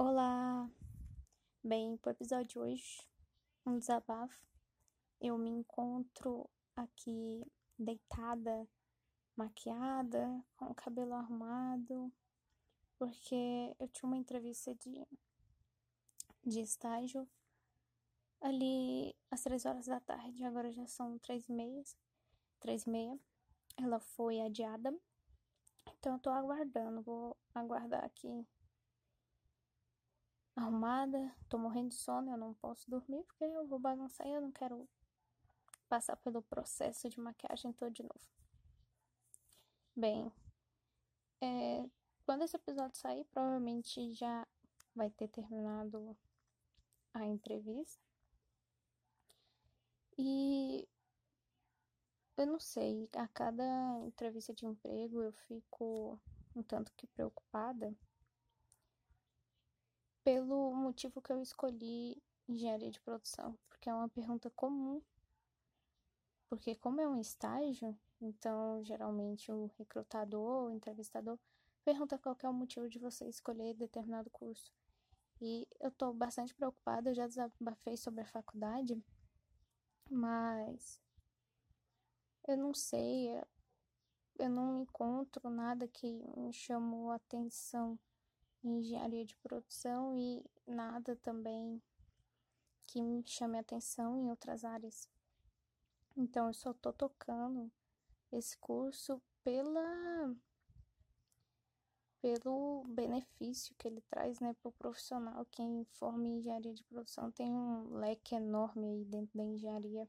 [0.00, 0.70] Olá!
[1.60, 3.02] Bem, pro episódio de hoje,
[3.66, 4.40] um desabafo.
[5.20, 7.44] Eu me encontro aqui
[7.76, 8.64] deitada,
[9.34, 12.12] maquiada, com o cabelo arrumado,
[12.96, 15.04] porque eu tinha uma entrevista de,
[16.46, 17.28] de estágio
[18.40, 21.82] ali às três horas da tarde, agora já são três e meia,
[22.60, 23.18] três e meia.
[23.76, 24.96] Ela foi adiada,
[25.88, 28.46] então eu tô aguardando, vou aguardar aqui
[30.58, 34.40] arrumada, tô morrendo de sono, eu não posso dormir porque eu vou bagunçar e eu
[34.40, 34.88] não quero
[35.88, 38.28] passar pelo processo de maquiagem todo de novo.
[39.96, 40.30] Bem,
[41.40, 41.88] é,
[42.26, 44.46] quando esse episódio sair, provavelmente já
[44.94, 46.16] vai ter terminado
[47.14, 48.02] a entrevista.
[50.16, 50.88] E
[52.36, 53.64] eu não sei, a cada
[54.00, 56.20] entrevista de emprego eu fico
[56.54, 57.94] um tanto que preocupada
[60.24, 65.02] pelo motivo que eu escolhi engenharia de produção, porque é uma pergunta comum.
[66.48, 71.38] Porque como é um estágio, então geralmente o recrutador, o entrevistador
[71.84, 74.70] pergunta qual é o motivo de você escolher determinado curso.
[75.40, 79.02] E eu tô bastante preocupada, eu já desabafei sobre a faculdade,
[80.10, 81.00] mas
[82.46, 83.40] eu não sei,
[84.38, 87.98] eu não encontro nada que me chamou a atenção
[88.62, 91.82] engenharia de produção e nada também
[92.86, 95.08] que me chame atenção em outras áreas.
[96.16, 97.70] Então eu só tô tocando
[98.32, 100.34] esse curso pela
[102.20, 105.46] pelo benefício que ele traz, né, para o profissional.
[105.52, 110.08] Quem forma em engenharia de produção tem um leque enorme aí dentro da engenharia.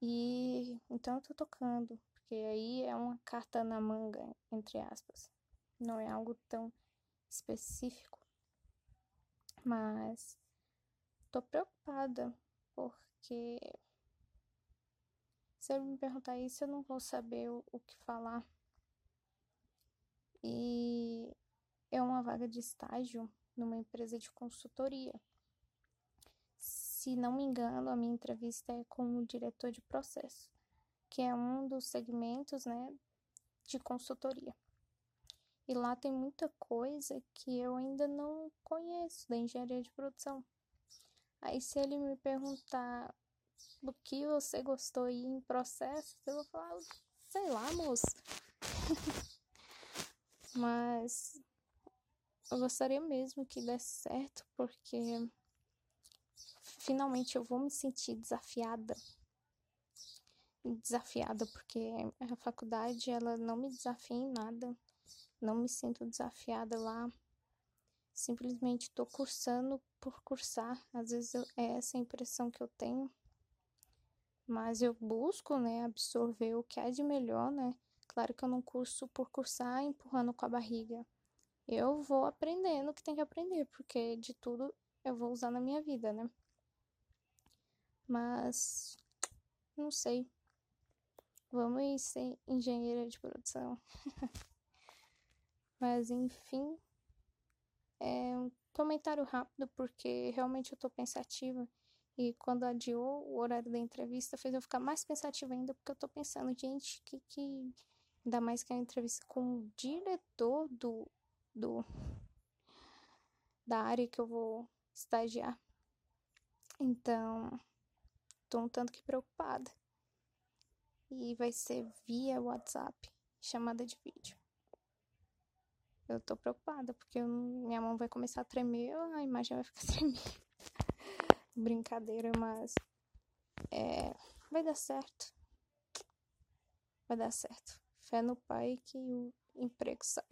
[0.00, 5.28] E então eu tô tocando, porque aí é uma carta na manga, entre aspas.
[5.80, 6.72] Não é algo tão
[7.34, 8.18] específico,
[9.64, 10.38] mas
[11.32, 12.32] tô preocupada
[12.74, 13.58] porque
[15.58, 18.44] se eu me perguntar isso, eu não vou saber o, o que falar.
[20.42, 21.34] E
[21.90, 25.18] é uma vaga de estágio numa empresa de consultoria.
[26.58, 30.50] Se não me engano, a minha entrevista é com o diretor de processo,
[31.08, 32.94] que é um dos segmentos, né,
[33.64, 34.54] de consultoria.
[35.66, 40.44] E lá tem muita coisa que eu ainda não conheço da engenharia de produção.
[41.40, 43.14] Aí se ele me perguntar
[43.82, 46.78] o que você gostou aí em processos, eu vou falar,
[47.28, 48.04] sei lá, moço.
[50.54, 51.42] Mas
[52.50, 55.00] eu gostaria mesmo que desse certo, porque
[56.78, 58.94] finalmente eu vou me sentir desafiada.
[60.62, 64.76] Desafiada, porque a faculdade ela não me desafia em nada
[65.44, 67.10] não me sinto desafiada lá.
[68.12, 70.82] Simplesmente estou cursando por cursar.
[70.92, 73.10] Às vezes eu, é essa a impressão que eu tenho.
[74.46, 77.74] Mas eu busco, né, absorver o que há de melhor, né?
[78.06, 81.04] Claro que eu não curso por cursar empurrando com a barriga.
[81.66, 84.72] Eu vou aprendendo o que tem que aprender, porque de tudo
[85.02, 86.30] eu vou usar na minha vida, né?
[88.06, 88.96] Mas
[89.76, 90.28] não sei.
[91.50, 93.80] Vamos ser engenheira de produção.
[95.80, 96.78] Mas enfim,
[98.00, 101.68] é um comentário rápido porque realmente eu tô pensativa.
[102.16, 105.96] E quando adiou o horário da entrevista, fez eu ficar mais pensativa ainda, porque eu
[105.96, 107.74] tô pensando, gente, que que.
[108.24, 111.10] Ainda mais que é a entrevista com o diretor do,
[111.54, 111.84] do.
[113.66, 115.58] da área que eu vou estagiar.
[116.80, 117.60] Então,
[118.48, 119.70] tô um tanto que preocupada.
[121.10, 124.43] E vai ser via WhatsApp, chamada de vídeo.
[126.08, 129.80] Eu tô preocupada, porque eu, minha mão vai começar a tremer, a imagem vai ficar
[129.92, 130.44] tremendo.
[131.56, 132.74] Brincadeira, mas
[133.70, 134.14] é,
[134.50, 135.32] vai dar certo.
[137.08, 137.80] Vai dar certo.
[138.02, 140.24] Fé no pai que o emprego sai.